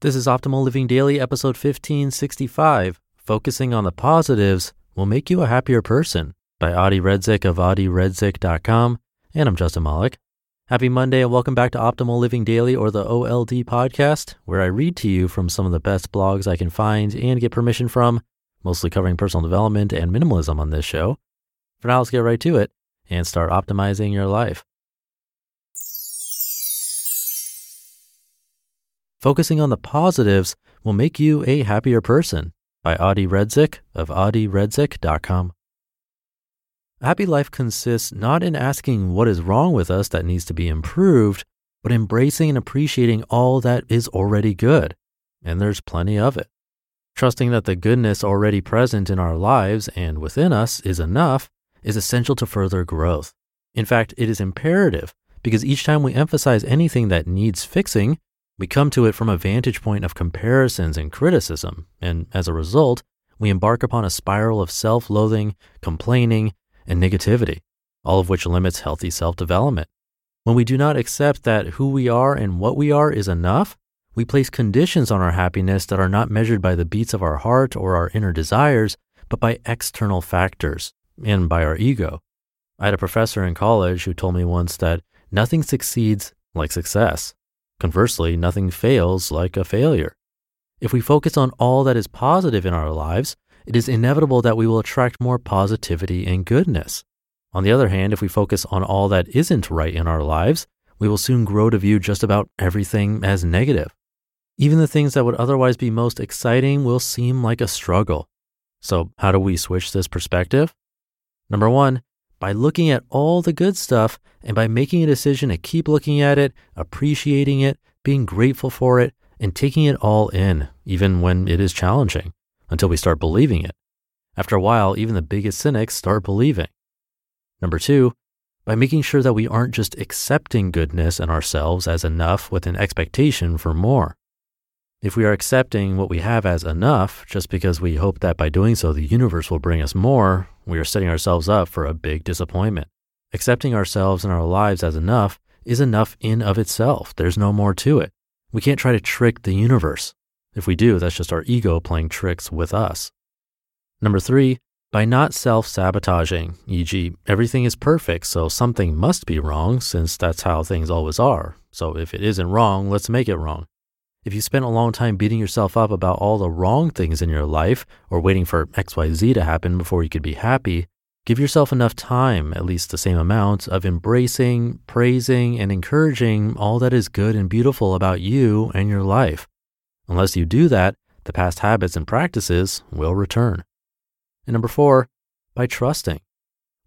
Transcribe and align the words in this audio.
This 0.00 0.14
is 0.14 0.28
Optimal 0.28 0.62
Living 0.62 0.86
Daily, 0.86 1.18
episode 1.18 1.56
1565. 1.56 3.00
Focusing 3.16 3.74
on 3.74 3.82
the 3.82 3.90
positives 3.90 4.72
will 4.94 5.06
make 5.06 5.28
you 5.28 5.42
a 5.42 5.48
happier 5.48 5.82
person 5.82 6.34
by 6.60 6.72
Adi 6.72 7.00
Redzic 7.00 7.44
of 7.44 7.56
adiredzic.com. 7.56 9.00
And 9.34 9.48
I'm 9.48 9.56
Justin 9.56 9.82
Malik. 9.82 10.16
Happy 10.68 10.88
Monday 10.88 11.20
and 11.20 11.32
welcome 11.32 11.56
back 11.56 11.72
to 11.72 11.78
Optimal 11.78 12.20
Living 12.20 12.44
Daily 12.44 12.76
or 12.76 12.92
the 12.92 13.04
OLD 13.04 13.50
podcast, 13.66 14.36
where 14.44 14.62
I 14.62 14.66
read 14.66 14.94
to 14.98 15.08
you 15.08 15.26
from 15.26 15.48
some 15.48 15.66
of 15.66 15.72
the 15.72 15.80
best 15.80 16.12
blogs 16.12 16.46
I 16.46 16.56
can 16.56 16.70
find 16.70 17.12
and 17.16 17.40
get 17.40 17.50
permission 17.50 17.88
from, 17.88 18.20
mostly 18.62 18.90
covering 18.90 19.16
personal 19.16 19.42
development 19.42 19.92
and 19.92 20.12
minimalism 20.12 20.60
on 20.60 20.70
this 20.70 20.84
show. 20.84 21.18
For 21.80 21.88
now, 21.88 21.98
let's 21.98 22.10
get 22.10 22.18
right 22.18 22.38
to 22.38 22.54
it 22.54 22.70
and 23.10 23.26
start 23.26 23.50
optimizing 23.50 24.12
your 24.12 24.26
life. 24.26 24.64
Focusing 29.20 29.60
on 29.60 29.68
the 29.68 29.76
positives 29.76 30.54
will 30.84 30.92
make 30.92 31.18
you 31.18 31.44
a 31.46 31.64
happier 31.64 32.00
person 32.00 32.52
by 32.84 32.94
Adi 32.96 33.26
Redzic 33.26 33.80
of 33.92 34.08
adiredzic.com. 34.08 35.52
A 37.00 37.06
happy 37.06 37.26
life 37.26 37.50
consists 37.50 38.12
not 38.12 38.44
in 38.44 38.54
asking 38.54 39.14
what 39.14 39.26
is 39.28 39.40
wrong 39.40 39.72
with 39.72 39.90
us 39.90 40.08
that 40.08 40.24
needs 40.24 40.44
to 40.46 40.54
be 40.54 40.68
improved, 40.68 41.44
but 41.82 41.90
embracing 41.90 42.48
and 42.48 42.58
appreciating 42.58 43.24
all 43.24 43.60
that 43.60 43.84
is 43.88 44.06
already 44.08 44.54
good. 44.54 44.94
And 45.42 45.60
there's 45.60 45.80
plenty 45.80 46.18
of 46.18 46.36
it. 46.36 46.48
Trusting 47.16 47.50
that 47.50 47.64
the 47.64 47.76
goodness 47.76 48.22
already 48.22 48.60
present 48.60 49.10
in 49.10 49.18
our 49.18 49.36
lives 49.36 49.88
and 49.96 50.18
within 50.18 50.52
us 50.52 50.78
is 50.80 51.00
enough 51.00 51.50
is 51.82 51.96
essential 51.96 52.36
to 52.36 52.46
further 52.46 52.84
growth. 52.84 53.34
In 53.74 53.84
fact, 53.84 54.14
it 54.16 54.28
is 54.28 54.40
imperative 54.40 55.12
because 55.42 55.64
each 55.64 55.82
time 55.82 56.04
we 56.04 56.14
emphasize 56.14 56.62
anything 56.64 57.08
that 57.08 57.26
needs 57.26 57.64
fixing, 57.64 58.18
we 58.58 58.66
come 58.66 58.90
to 58.90 59.06
it 59.06 59.14
from 59.14 59.28
a 59.28 59.36
vantage 59.36 59.80
point 59.80 60.04
of 60.04 60.14
comparisons 60.14 60.98
and 60.98 61.12
criticism, 61.12 61.86
and 62.00 62.26
as 62.34 62.48
a 62.48 62.52
result, 62.52 63.02
we 63.38 63.50
embark 63.50 63.84
upon 63.84 64.04
a 64.04 64.10
spiral 64.10 64.60
of 64.60 64.70
self 64.70 65.08
loathing, 65.08 65.54
complaining, 65.80 66.54
and 66.86 67.00
negativity, 67.00 67.60
all 68.04 68.18
of 68.18 68.28
which 68.28 68.46
limits 68.46 68.80
healthy 68.80 69.10
self 69.10 69.36
development. 69.36 69.88
When 70.42 70.56
we 70.56 70.64
do 70.64 70.76
not 70.76 70.96
accept 70.96 71.44
that 71.44 71.66
who 71.74 71.90
we 71.90 72.08
are 72.08 72.34
and 72.34 72.58
what 72.58 72.76
we 72.76 72.90
are 72.90 73.12
is 73.12 73.28
enough, 73.28 73.76
we 74.14 74.24
place 74.24 74.50
conditions 74.50 75.10
on 75.12 75.20
our 75.20 75.32
happiness 75.32 75.86
that 75.86 76.00
are 76.00 76.08
not 76.08 76.30
measured 76.30 76.60
by 76.60 76.74
the 76.74 76.84
beats 76.84 77.14
of 77.14 77.22
our 77.22 77.36
heart 77.36 77.76
or 77.76 77.94
our 77.94 78.10
inner 78.12 78.32
desires, 78.32 78.96
but 79.28 79.38
by 79.38 79.60
external 79.66 80.20
factors 80.20 80.92
and 81.24 81.48
by 81.48 81.62
our 81.62 81.76
ego. 81.76 82.20
I 82.80 82.86
had 82.86 82.94
a 82.94 82.98
professor 82.98 83.44
in 83.44 83.54
college 83.54 84.04
who 84.04 84.14
told 84.14 84.34
me 84.34 84.44
once 84.44 84.76
that 84.78 85.02
nothing 85.30 85.62
succeeds 85.62 86.34
like 86.54 86.72
success. 86.72 87.34
Conversely, 87.80 88.36
nothing 88.36 88.70
fails 88.70 89.30
like 89.30 89.56
a 89.56 89.64
failure. 89.64 90.14
If 90.80 90.92
we 90.92 91.00
focus 91.00 91.36
on 91.36 91.50
all 91.58 91.84
that 91.84 91.96
is 91.96 92.08
positive 92.08 92.66
in 92.66 92.74
our 92.74 92.90
lives, 92.90 93.36
it 93.66 93.76
is 93.76 93.88
inevitable 93.88 94.42
that 94.42 94.56
we 94.56 94.66
will 94.66 94.78
attract 94.78 95.20
more 95.20 95.38
positivity 95.38 96.26
and 96.26 96.44
goodness. 96.44 97.04
On 97.52 97.62
the 97.62 97.72
other 97.72 97.88
hand, 97.88 98.12
if 98.12 98.20
we 98.20 98.28
focus 98.28 98.64
on 98.66 98.82
all 98.82 99.08
that 99.08 99.28
isn't 99.28 99.70
right 99.70 99.94
in 99.94 100.06
our 100.06 100.22
lives, 100.22 100.66
we 100.98 101.08
will 101.08 101.18
soon 101.18 101.44
grow 101.44 101.70
to 101.70 101.78
view 101.78 101.98
just 101.98 102.22
about 102.22 102.48
everything 102.58 103.24
as 103.24 103.44
negative. 103.44 103.94
Even 104.56 104.78
the 104.78 104.88
things 104.88 105.14
that 105.14 105.24
would 105.24 105.36
otherwise 105.36 105.76
be 105.76 105.90
most 105.90 106.18
exciting 106.18 106.84
will 106.84 106.98
seem 106.98 107.44
like 107.44 107.60
a 107.60 107.68
struggle. 107.68 108.28
So, 108.80 109.12
how 109.18 109.30
do 109.30 109.38
we 109.38 109.56
switch 109.56 109.92
this 109.92 110.08
perspective? 110.08 110.74
Number 111.48 111.70
one, 111.70 112.02
by 112.38 112.52
looking 112.52 112.90
at 112.90 113.04
all 113.10 113.42
the 113.42 113.52
good 113.52 113.76
stuff 113.76 114.18
and 114.42 114.54
by 114.54 114.68
making 114.68 115.02
a 115.02 115.06
decision 115.06 115.48
to 115.48 115.58
keep 115.58 115.88
looking 115.88 116.20
at 116.20 116.38
it, 116.38 116.52
appreciating 116.76 117.60
it, 117.60 117.78
being 118.04 118.24
grateful 118.24 118.70
for 118.70 119.00
it, 119.00 119.14
and 119.40 119.54
taking 119.54 119.84
it 119.84 119.96
all 119.96 120.28
in, 120.30 120.68
even 120.84 121.20
when 121.20 121.48
it 121.48 121.60
is 121.60 121.72
challenging, 121.72 122.32
until 122.70 122.88
we 122.88 122.96
start 122.96 123.20
believing 123.20 123.62
it. 123.62 123.72
After 124.36 124.56
a 124.56 124.60
while, 124.60 124.96
even 124.96 125.14
the 125.14 125.22
biggest 125.22 125.58
cynics 125.58 125.94
start 125.94 126.24
believing. 126.24 126.68
Number 127.60 127.78
two, 127.78 128.14
by 128.64 128.74
making 128.74 129.02
sure 129.02 129.22
that 129.22 129.32
we 129.32 129.48
aren't 129.48 129.74
just 129.74 129.98
accepting 129.98 130.70
goodness 130.70 131.18
in 131.18 131.30
ourselves 131.30 131.88
as 131.88 132.04
enough 132.04 132.52
with 132.52 132.66
an 132.66 132.76
expectation 132.76 133.58
for 133.58 133.74
more. 133.74 134.16
If 135.00 135.14
we 135.14 135.24
are 135.24 135.32
accepting 135.32 135.96
what 135.96 136.10
we 136.10 136.18
have 136.18 136.44
as 136.44 136.64
enough 136.64 137.24
just 137.24 137.50
because 137.50 137.80
we 137.80 137.94
hope 137.94 138.18
that 138.18 138.36
by 138.36 138.48
doing 138.48 138.74
so 138.74 138.92
the 138.92 139.06
universe 139.06 139.48
will 139.48 139.60
bring 139.60 139.80
us 139.80 139.94
more, 139.94 140.48
we 140.66 140.76
are 140.76 140.84
setting 140.84 141.08
ourselves 141.08 141.48
up 141.48 141.68
for 141.68 141.86
a 141.86 141.94
big 141.94 142.24
disappointment. 142.24 142.88
Accepting 143.32 143.76
ourselves 143.76 144.24
and 144.24 144.32
our 144.32 144.42
lives 144.42 144.82
as 144.82 144.96
enough 144.96 145.38
is 145.64 145.80
enough 145.80 146.16
in 146.18 146.42
of 146.42 146.58
itself. 146.58 147.14
There's 147.14 147.38
no 147.38 147.52
more 147.52 147.74
to 147.74 148.00
it. 148.00 148.10
We 148.50 148.60
can't 148.60 148.78
try 148.78 148.90
to 148.90 148.98
trick 148.98 149.42
the 149.42 149.54
universe. 149.54 150.14
If 150.56 150.66
we 150.66 150.74
do, 150.74 150.98
that's 150.98 151.14
just 151.14 151.32
our 151.32 151.44
ego 151.46 151.78
playing 151.78 152.08
tricks 152.08 152.50
with 152.50 152.74
us. 152.74 153.12
Number 154.00 154.18
three, 154.18 154.58
by 154.90 155.04
not 155.04 155.32
self 155.32 155.68
sabotaging, 155.68 156.54
e.g., 156.66 157.14
everything 157.24 157.62
is 157.62 157.76
perfect, 157.76 158.26
so 158.26 158.48
something 158.48 158.96
must 158.96 159.26
be 159.26 159.38
wrong 159.38 159.80
since 159.80 160.16
that's 160.16 160.42
how 160.42 160.64
things 160.64 160.90
always 160.90 161.20
are. 161.20 161.54
So 161.70 161.96
if 161.96 162.14
it 162.14 162.22
isn't 162.22 162.50
wrong, 162.50 162.90
let's 162.90 163.08
make 163.08 163.28
it 163.28 163.36
wrong. 163.36 163.66
If 164.24 164.34
you 164.34 164.40
spent 164.40 164.64
a 164.64 164.68
long 164.68 164.92
time 164.92 165.16
beating 165.16 165.38
yourself 165.38 165.76
up 165.76 165.90
about 165.90 166.18
all 166.18 166.38
the 166.38 166.50
wrong 166.50 166.90
things 166.90 167.22
in 167.22 167.28
your 167.28 167.46
life 167.46 167.86
or 168.10 168.20
waiting 168.20 168.44
for 168.44 168.66
XYZ 168.66 169.32
to 169.34 169.44
happen 169.44 169.78
before 169.78 170.02
you 170.02 170.08
could 170.08 170.22
be 170.22 170.34
happy, 170.34 170.86
give 171.24 171.38
yourself 171.38 171.72
enough 171.72 171.94
time, 171.94 172.52
at 172.54 172.64
least 172.64 172.90
the 172.90 172.98
same 172.98 173.16
amount, 173.16 173.68
of 173.68 173.86
embracing, 173.86 174.80
praising, 174.88 175.60
and 175.60 175.70
encouraging 175.70 176.56
all 176.56 176.80
that 176.80 176.92
is 176.92 177.08
good 177.08 177.36
and 177.36 177.48
beautiful 177.48 177.94
about 177.94 178.20
you 178.20 178.72
and 178.74 178.88
your 178.88 179.04
life. 179.04 179.46
Unless 180.08 180.36
you 180.36 180.44
do 180.44 180.68
that, 180.68 180.96
the 181.24 181.32
past 181.32 181.60
habits 181.60 181.96
and 181.96 182.06
practices 182.06 182.82
will 182.90 183.14
return. 183.14 183.62
And 184.46 184.52
number 184.52 184.68
four, 184.68 185.08
by 185.54 185.66
trusting. 185.66 186.20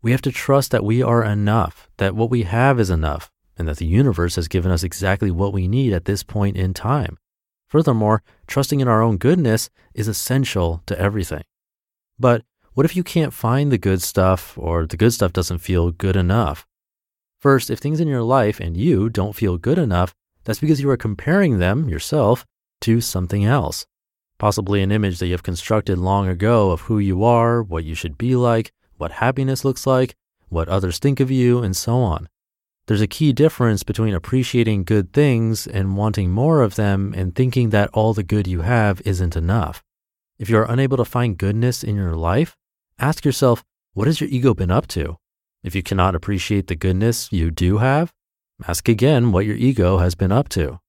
We 0.02 0.12
have 0.12 0.22
to 0.24 0.32
trust 0.32 0.72
that 0.72 0.84
we 0.84 1.02
are 1.02 1.24
enough, 1.24 1.90
that 1.98 2.14
what 2.14 2.30
we 2.30 2.44
have 2.44 2.80
is 2.80 2.90
enough, 2.90 3.32
and 3.58 3.68
that 3.68 3.78
the 3.78 3.86
universe 3.86 4.36
has 4.36 4.48
given 4.48 4.72
us 4.72 4.84
exactly 4.84 5.32
what 5.32 5.54
we 5.54 5.68
need 5.68 5.94
at 5.94 6.06
this 6.06 6.24
point 6.24 6.58
in 6.58 6.74
time. 6.74 7.18
Furthermore, 7.68 8.22
trusting 8.48 8.80
in 8.80 8.88
our 8.88 9.02
own 9.02 9.18
goodness 9.18 9.70
is 9.94 10.08
essential 10.08 10.84
to 10.86 11.00
everything. 11.00 11.44
But 12.20 12.44
what 12.74 12.86
if 12.86 12.96
you 12.96 13.04
can't 13.04 13.34
find 13.34 13.72
the 13.72 13.78
good 13.78 14.02
stuff 14.02 14.58
or 14.58 14.86
the 14.86 14.98
good 14.98 15.14
stuff 15.14 15.34
doesn't 15.34 15.60
feel 15.60 15.92
good 15.92 16.16
enough? 16.16 16.66
First, 17.40 17.70
if 17.70 17.80
things 17.80 18.00
in 18.00 18.08
your 18.08 18.24
life 18.24 18.60
and 18.60 18.78
you 18.78 19.10
don't 19.10 19.36
feel 19.36 19.58
good 19.58 19.78
enough, 19.78 20.14
that's 20.44 20.60
because 20.60 20.82
you 20.82 20.90
are 20.90 20.98
comparing 20.98 21.60
them, 21.60 21.90
yourself, 21.90 22.46
to 22.82 23.02
something 23.02 23.46
else. 23.46 23.86
Possibly 24.38 24.82
an 24.82 24.92
image 24.92 25.20
that 25.20 25.28
you 25.28 25.34
have 25.34 25.44
constructed 25.44 25.98
long 25.98 26.28
ago 26.28 26.72
of 26.72 26.82
who 26.82 27.00
you 27.00 27.24
are, 27.24 27.62
what 27.62 27.84
you 27.84 27.96
should 27.96 28.18
be 28.18 28.36
like, 28.36 28.72
what 28.98 29.14
happiness 29.14 29.64
looks 29.64 29.86
like, 29.86 30.16
what 30.50 30.68
others 30.68 31.00
think 31.00 31.20
of 31.20 31.32
you, 31.32 31.64
and 31.64 31.76
so 31.76 31.98
on. 31.98 32.28
There's 32.92 33.00
a 33.00 33.08
key 33.08 33.32
difference 33.32 33.84
between 33.84 34.14
appreciating 34.14 34.84
good 34.84 35.14
things 35.14 35.66
and 35.66 35.96
wanting 35.96 36.30
more 36.30 36.62
of 36.62 36.76
them 36.76 37.14
and 37.16 37.34
thinking 37.34 37.70
that 37.70 37.90
all 37.94 38.14
the 38.14 38.22
good 38.22 38.48
you 38.48 38.64
have 38.64 39.02
isn't 39.06 39.38
enough. 39.38 39.82
If 40.38 40.50
you 40.50 40.58
are 40.58 40.70
unable 40.70 40.98
to 40.98 41.06
find 41.06 41.38
goodness 41.38 41.86
in 41.86 41.96
your 41.96 42.18
life, 42.18 42.58
ask 43.00 43.24
yourself, 43.24 43.64
what 43.94 44.08
has 44.08 44.20
your 44.20 44.30
ego 44.30 44.54
been 44.54 44.72
up 44.72 44.88
to? 44.88 45.16
If 45.64 45.74
you 45.74 45.82
cannot 45.82 46.16
appreciate 46.16 46.68
the 46.68 46.76
goodness 46.76 47.32
you 47.32 47.50
do 47.50 47.78
have, 47.78 48.12
ask 48.68 48.90
again 48.90 49.32
what 49.32 49.46
your 49.46 49.56
ego 49.56 50.00
has 50.00 50.14
been 50.14 50.34
up 50.34 50.50
to. 50.50 50.82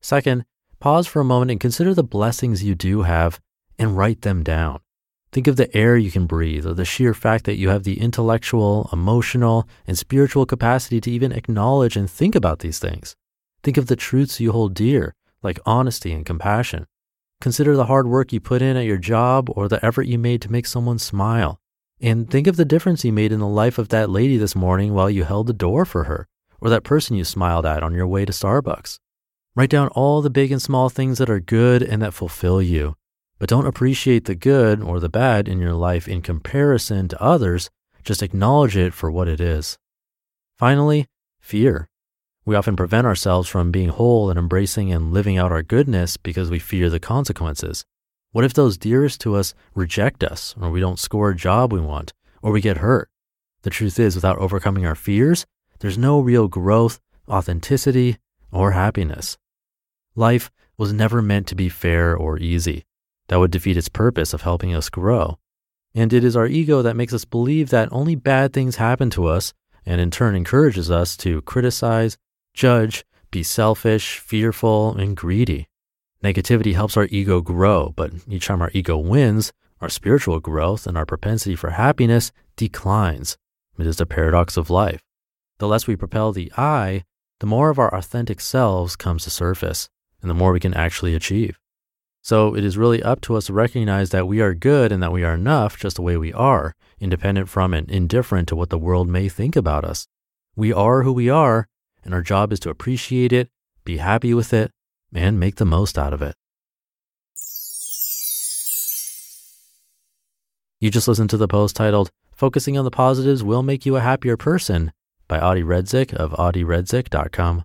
Second, 0.00 0.46
pause 0.80 1.06
for 1.06 1.20
a 1.20 1.24
moment 1.26 1.50
and 1.50 1.60
consider 1.60 1.92
the 1.92 2.02
blessings 2.02 2.64
you 2.64 2.74
do 2.74 3.02
have 3.02 3.40
and 3.78 3.94
write 3.94 4.22
them 4.22 4.42
down. 4.42 4.80
Think 5.36 5.48
of 5.48 5.56
the 5.56 5.76
air 5.76 5.98
you 5.98 6.10
can 6.10 6.24
breathe 6.24 6.66
or 6.66 6.72
the 6.72 6.86
sheer 6.86 7.12
fact 7.12 7.44
that 7.44 7.58
you 7.58 7.68
have 7.68 7.84
the 7.84 8.00
intellectual, 8.00 8.88
emotional, 8.90 9.68
and 9.86 9.98
spiritual 9.98 10.46
capacity 10.46 10.98
to 11.02 11.10
even 11.10 11.30
acknowledge 11.30 11.94
and 11.94 12.10
think 12.10 12.34
about 12.34 12.60
these 12.60 12.78
things. 12.78 13.14
Think 13.62 13.76
of 13.76 13.86
the 13.86 13.96
truths 13.96 14.40
you 14.40 14.52
hold 14.52 14.72
dear, 14.72 15.14
like 15.42 15.60
honesty 15.66 16.10
and 16.10 16.24
compassion. 16.24 16.86
Consider 17.42 17.76
the 17.76 17.84
hard 17.84 18.08
work 18.08 18.32
you 18.32 18.40
put 18.40 18.62
in 18.62 18.78
at 18.78 18.86
your 18.86 18.96
job 18.96 19.50
or 19.50 19.68
the 19.68 19.84
effort 19.84 20.06
you 20.06 20.18
made 20.18 20.40
to 20.40 20.50
make 20.50 20.64
someone 20.64 20.98
smile. 20.98 21.60
And 22.00 22.30
think 22.30 22.46
of 22.46 22.56
the 22.56 22.64
difference 22.64 23.04
you 23.04 23.12
made 23.12 23.30
in 23.30 23.40
the 23.40 23.46
life 23.46 23.76
of 23.76 23.90
that 23.90 24.08
lady 24.08 24.38
this 24.38 24.56
morning 24.56 24.94
while 24.94 25.10
you 25.10 25.24
held 25.24 25.48
the 25.48 25.52
door 25.52 25.84
for 25.84 26.04
her, 26.04 26.26
or 26.62 26.70
that 26.70 26.82
person 26.82 27.14
you 27.14 27.24
smiled 27.24 27.66
at 27.66 27.82
on 27.82 27.92
your 27.92 28.06
way 28.06 28.24
to 28.24 28.32
Starbucks. 28.32 29.00
Write 29.54 29.68
down 29.68 29.88
all 29.88 30.22
the 30.22 30.30
big 30.30 30.50
and 30.50 30.62
small 30.62 30.88
things 30.88 31.18
that 31.18 31.28
are 31.28 31.40
good 31.40 31.82
and 31.82 32.00
that 32.00 32.14
fulfill 32.14 32.62
you. 32.62 32.96
But 33.38 33.48
don't 33.48 33.66
appreciate 33.66 34.24
the 34.24 34.34
good 34.34 34.82
or 34.82 34.98
the 34.98 35.08
bad 35.08 35.48
in 35.48 35.58
your 35.58 35.74
life 35.74 36.08
in 36.08 36.22
comparison 36.22 37.08
to 37.08 37.22
others. 37.22 37.70
Just 38.02 38.22
acknowledge 38.22 38.76
it 38.76 38.94
for 38.94 39.10
what 39.10 39.28
it 39.28 39.40
is. 39.40 39.78
Finally, 40.56 41.06
fear. 41.40 41.88
We 42.46 42.54
often 42.54 42.76
prevent 42.76 43.06
ourselves 43.06 43.48
from 43.48 43.72
being 43.72 43.88
whole 43.88 44.30
and 44.30 44.38
embracing 44.38 44.92
and 44.92 45.12
living 45.12 45.36
out 45.36 45.52
our 45.52 45.62
goodness 45.62 46.16
because 46.16 46.48
we 46.48 46.58
fear 46.58 46.88
the 46.88 47.00
consequences. 47.00 47.84
What 48.30 48.44
if 48.44 48.54
those 48.54 48.78
dearest 48.78 49.20
to 49.22 49.34
us 49.34 49.54
reject 49.74 50.22
us, 50.22 50.54
or 50.60 50.70
we 50.70 50.80
don't 50.80 50.98
score 50.98 51.30
a 51.30 51.36
job 51.36 51.72
we 51.72 51.80
want, 51.80 52.12
or 52.42 52.52
we 52.52 52.60
get 52.60 52.78
hurt? 52.78 53.08
The 53.62 53.70
truth 53.70 53.98
is, 53.98 54.14
without 54.14 54.38
overcoming 54.38 54.86
our 54.86 54.94
fears, 54.94 55.44
there's 55.80 55.98
no 55.98 56.20
real 56.20 56.46
growth, 56.46 57.00
authenticity, 57.28 58.18
or 58.52 58.70
happiness. 58.70 59.36
Life 60.14 60.50
was 60.78 60.92
never 60.92 61.20
meant 61.20 61.48
to 61.48 61.54
be 61.54 61.68
fair 61.68 62.16
or 62.16 62.38
easy. 62.38 62.84
That 63.28 63.38
would 63.38 63.50
defeat 63.50 63.76
its 63.76 63.88
purpose 63.88 64.32
of 64.32 64.42
helping 64.42 64.74
us 64.74 64.88
grow. 64.88 65.38
And 65.94 66.12
it 66.12 66.24
is 66.24 66.36
our 66.36 66.46
ego 66.46 66.82
that 66.82 66.96
makes 66.96 67.12
us 67.12 67.24
believe 67.24 67.70
that 67.70 67.88
only 67.90 68.14
bad 68.14 68.52
things 68.52 68.76
happen 68.76 69.10
to 69.10 69.26
us 69.26 69.52
and 69.86 70.00
in 70.00 70.10
turn 70.10 70.34
encourages 70.34 70.90
us 70.90 71.16
to 71.18 71.42
criticize, 71.42 72.18
judge, 72.52 73.04
be 73.30 73.42
selfish, 73.42 74.18
fearful, 74.18 74.96
and 74.96 75.16
greedy. 75.16 75.68
Negativity 76.22 76.74
helps 76.74 76.96
our 76.96 77.06
ego 77.10 77.40
grow, 77.40 77.92
but 77.96 78.10
each 78.28 78.46
time 78.46 78.60
our 78.60 78.70
ego 78.74 78.96
wins, 78.96 79.52
our 79.80 79.88
spiritual 79.88 80.40
growth 80.40 80.86
and 80.86 80.96
our 80.96 81.06
propensity 81.06 81.54
for 81.54 81.70
happiness 81.70 82.32
declines. 82.56 83.36
It 83.78 83.86
is 83.86 83.96
the 83.96 84.06
paradox 84.06 84.56
of 84.56 84.70
life. 84.70 85.00
The 85.58 85.68
less 85.68 85.86
we 85.86 85.96
propel 85.96 86.32
the 86.32 86.52
I, 86.56 87.04
the 87.40 87.46
more 87.46 87.70
of 87.70 87.78
our 87.78 87.94
authentic 87.94 88.40
selves 88.40 88.96
comes 88.96 89.24
to 89.24 89.30
surface, 89.30 89.88
and 90.22 90.30
the 90.30 90.34
more 90.34 90.52
we 90.52 90.60
can 90.60 90.74
actually 90.74 91.14
achieve. 91.14 91.58
So 92.26 92.56
it 92.56 92.64
is 92.64 92.76
really 92.76 93.04
up 93.04 93.20
to 93.20 93.36
us 93.36 93.46
to 93.46 93.52
recognize 93.52 94.10
that 94.10 94.26
we 94.26 94.40
are 94.40 94.52
good 94.52 94.90
and 94.90 95.00
that 95.00 95.12
we 95.12 95.22
are 95.22 95.34
enough 95.34 95.78
just 95.78 95.94
the 95.94 96.02
way 96.02 96.16
we 96.16 96.32
are, 96.32 96.74
independent 96.98 97.48
from 97.48 97.72
and 97.72 97.88
indifferent 97.88 98.48
to 98.48 98.56
what 98.56 98.68
the 98.68 98.80
world 98.80 99.08
may 99.08 99.28
think 99.28 99.54
about 99.54 99.84
us. 99.84 100.08
We 100.56 100.72
are 100.72 101.04
who 101.04 101.12
we 101.12 101.30
are, 101.30 101.68
and 102.04 102.12
our 102.12 102.22
job 102.22 102.52
is 102.52 102.58
to 102.60 102.68
appreciate 102.68 103.32
it, 103.32 103.48
be 103.84 103.98
happy 103.98 104.34
with 104.34 104.52
it, 104.52 104.72
and 105.14 105.38
make 105.38 105.54
the 105.54 105.64
most 105.64 105.96
out 105.96 106.12
of 106.12 106.20
it. 106.20 106.34
You 110.80 110.90
just 110.90 111.06
listened 111.06 111.30
to 111.30 111.36
the 111.36 111.46
post 111.46 111.76
titled, 111.76 112.10
Focusing 112.32 112.76
on 112.76 112.84
the 112.84 112.90
Positives 112.90 113.44
Will 113.44 113.62
Make 113.62 113.86
You 113.86 113.94
a 113.94 114.00
Happier 114.00 114.36
Person 114.36 114.90
by 115.28 115.38
Adi 115.38 115.62
Redzic 115.62 116.12
of 116.12 116.32
adiredzic.com. 116.32 117.64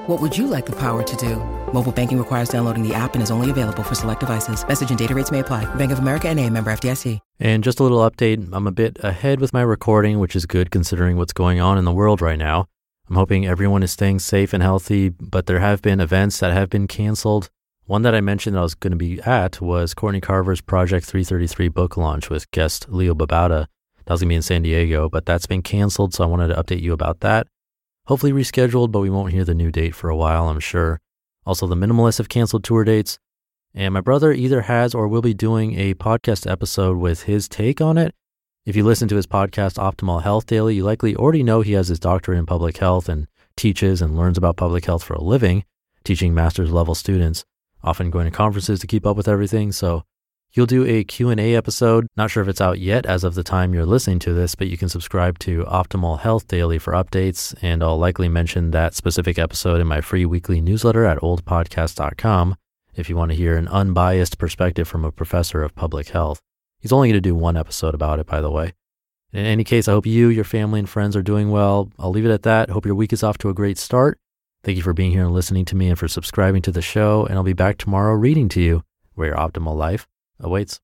What 0.11 0.19
would 0.19 0.37
you 0.37 0.47
like 0.47 0.65
the 0.65 0.75
power 0.75 1.03
to 1.03 1.15
do? 1.15 1.37
Mobile 1.71 1.93
banking 1.93 2.17
requires 2.17 2.49
downloading 2.49 2.85
the 2.85 2.93
app 2.93 3.13
and 3.13 3.23
is 3.23 3.31
only 3.31 3.49
available 3.49 3.81
for 3.81 3.95
select 3.95 4.19
devices. 4.19 4.67
Message 4.67 4.89
and 4.89 4.99
data 4.99 5.15
rates 5.15 5.31
may 5.31 5.39
apply. 5.39 5.63
Bank 5.75 5.89
of 5.89 5.99
America 5.99 6.27
and 6.27 6.37
a 6.37 6.49
member 6.49 6.69
FDIC. 6.69 7.17
And 7.39 7.63
just 7.63 7.79
a 7.79 7.83
little 7.83 7.99
update. 7.99 8.49
I'm 8.51 8.67
a 8.67 8.73
bit 8.73 8.97
ahead 8.99 9.39
with 9.39 9.53
my 9.53 9.61
recording, 9.61 10.19
which 10.19 10.35
is 10.35 10.45
good 10.45 10.69
considering 10.69 11.15
what's 11.15 11.31
going 11.31 11.61
on 11.61 11.77
in 11.77 11.85
the 11.85 11.93
world 11.93 12.19
right 12.19 12.37
now. 12.37 12.65
I'm 13.07 13.15
hoping 13.15 13.47
everyone 13.47 13.83
is 13.83 13.93
staying 13.93 14.19
safe 14.19 14.51
and 14.51 14.61
healthy, 14.61 15.07
but 15.07 15.45
there 15.45 15.61
have 15.61 15.81
been 15.81 16.01
events 16.01 16.41
that 16.41 16.51
have 16.51 16.69
been 16.69 16.87
canceled. 16.87 17.49
One 17.85 18.01
that 18.01 18.13
I 18.13 18.19
mentioned 18.19 18.57
that 18.57 18.59
I 18.59 18.63
was 18.63 18.75
going 18.75 18.91
to 18.91 18.97
be 18.97 19.21
at 19.21 19.61
was 19.61 19.93
Courtney 19.93 20.19
Carver's 20.19 20.59
Project 20.59 21.05
333 21.05 21.69
book 21.69 21.95
launch 21.95 22.29
with 22.29 22.51
guest 22.51 22.87
Leo 22.89 23.15
Babauta. 23.15 23.67
That 24.03 24.13
was 24.13 24.19
going 24.19 24.27
to 24.27 24.33
be 24.33 24.35
in 24.35 24.41
San 24.41 24.63
Diego, 24.63 25.07
but 25.07 25.25
that's 25.25 25.47
been 25.47 25.61
canceled, 25.61 26.13
so 26.13 26.25
I 26.25 26.27
wanted 26.27 26.49
to 26.49 26.61
update 26.61 26.81
you 26.81 26.91
about 26.91 27.21
that. 27.21 27.47
Hopefully 28.11 28.33
rescheduled, 28.33 28.91
but 28.91 28.99
we 28.99 29.09
won't 29.09 29.31
hear 29.31 29.45
the 29.45 29.55
new 29.55 29.71
date 29.71 29.95
for 29.95 30.09
a 30.09 30.17
while, 30.17 30.49
I'm 30.49 30.59
sure. 30.59 30.99
Also, 31.45 31.65
the 31.65 31.75
Minimalists 31.75 32.17
have 32.17 32.27
canceled 32.27 32.61
tour 32.61 32.83
dates. 32.83 33.17
And 33.73 33.93
my 33.93 34.01
brother 34.01 34.33
either 34.33 34.63
has 34.63 34.93
or 34.93 35.07
will 35.07 35.21
be 35.21 35.33
doing 35.33 35.79
a 35.79 35.93
podcast 35.93 36.45
episode 36.45 36.97
with 36.97 37.23
his 37.23 37.47
take 37.47 37.79
on 37.79 37.97
it. 37.97 38.13
If 38.65 38.75
you 38.75 38.83
listen 38.83 39.07
to 39.07 39.15
his 39.15 39.27
podcast, 39.27 39.77
Optimal 39.77 40.23
Health 40.23 40.45
Daily, 40.45 40.75
you 40.75 40.83
likely 40.83 41.15
already 41.15 41.41
know 41.41 41.61
he 41.61 41.71
has 41.71 41.87
his 41.87 42.01
doctorate 42.01 42.37
in 42.37 42.45
public 42.45 42.75
health 42.75 43.07
and 43.07 43.29
teaches 43.55 44.01
and 44.01 44.17
learns 44.17 44.37
about 44.37 44.57
public 44.57 44.83
health 44.83 45.05
for 45.05 45.13
a 45.13 45.23
living, 45.23 45.63
teaching 46.03 46.33
master's 46.33 46.69
level 46.69 46.95
students, 46.95 47.45
often 47.81 48.09
going 48.11 48.25
to 48.25 48.31
conferences 48.31 48.81
to 48.81 48.87
keep 48.87 49.05
up 49.05 49.15
with 49.15 49.29
everything. 49.29 49.71
So 49.71 50.03
he'll 50.51 50.65
do 50.65 50.85
a 50.85 51.03
Q&A 51.03 51.55
episode. 51.55 52.07
Not 52.15 52.29
sure 52.29 52.43
if 52.43 52.49
it's 52.49 52.61
out 52.61 52.79
yet 52.79 53.05
as 53.05 53.23
of 53.23 53.33
the 53.33 53.43
time 53.43 53.73
you're 53.73 53.85
listening 53.85 54.19
to 54.19 54.33
this, 54.33 54.55
but 54.55 54.67
you 54.67 54.77
can 54.77 54.89
subscribe 54.89 55.39
to 55.39 55.63
Optimal 55.63 56.19
Health 56.19 56.47
Daily 56.47 56.77
for 56.77 56.93
updates. 56.93 57.55
And 57.61 57.83
I'll 57.83 57.97
likely 57.97 58.29
mention 58.29 58.71
that 58.71 58.93
specific 58.93 59.39
episode 59.39 59.81
in 59.81 59.87
my 59.87 60.01
free 60.01 60.25
weekly 60.25 60.61
newsletter 60.61 61.05
at 61.05 61.19
oldpodcast.com 61.19 62.55
if 62.95 63.09
you 63.09 63.15
want 63.15 63.31
to 63.31 63.37
hear 63.37 63.55
an 63.55 63.67
unbiased 63.69 64.37
perspective 64.37 64.87
from 64.87 65.05
a 65.05 65.11
professor 65.11 65.63
of 65.63 65.75
public 65.75 66.09
health. 66.09 66.41
He's 66.79 66.91
only 66.91 67.09
going 67.09 67.17
to 67.17 67.21
do 67.21 67.35
one 67.35 67.57
episode 67.57 67.93
about 67.93 68.19
it, 68.19 68.25
by 68.25 68.41
the 68.41 68.51
way. 68.51 68.73
In 69.33 69.45
any 69.45 69.63
case, 69.63 69.87
I 69.87 69.93
hope 69.93 70.05
you, 70.05 70.27
your 70.27 70.43
family, 70.43 70.79
and 70.79 70.89
friends 70.89 71.15
are 71.15 71.21
doing 71.21 71.51
well. 71.51 71.89
I'll 71.97 72.11
leave 72.11 72.25
it 72.25 72.31
at 72.31 72.43
that. 72.43 72.69
Hope 72.69 72.85
your 72.85 72.95
week 72.95 73.13
is 73.13 73.23
off 73.23 73.37
to 73.39 73.49
a 73.49 73.53
great 73.53 73.77
start. 73.77 74.19
Thank 74.63 74.75
you 74.75 74.83
for 74.83 74.93
being 74.93 75.11
here 75.11 75.23
and 75.23 75.33
listening 75.33 75.65
to 75.65 75.75
me 75.75 75.87
and 75.87 75.97
for 75.97 76.07
subscribing 76.07 76.61
to 76.63 76.71
the 76.71 76.81
show. 76.81 77.25
And 77.25 77.35
I'll 77.35 77.43
be 77.43 77.53
back 77.53 77.77
tomorrow 77.77 78.13
reading 78.13 78.49
to 78.49 78.61
you 78.61 78.83
where 79.13 79.29
your 79.29 79.37
optimal 79.37 79.75
life 79.75 80.07
awaits. 80.41 80.79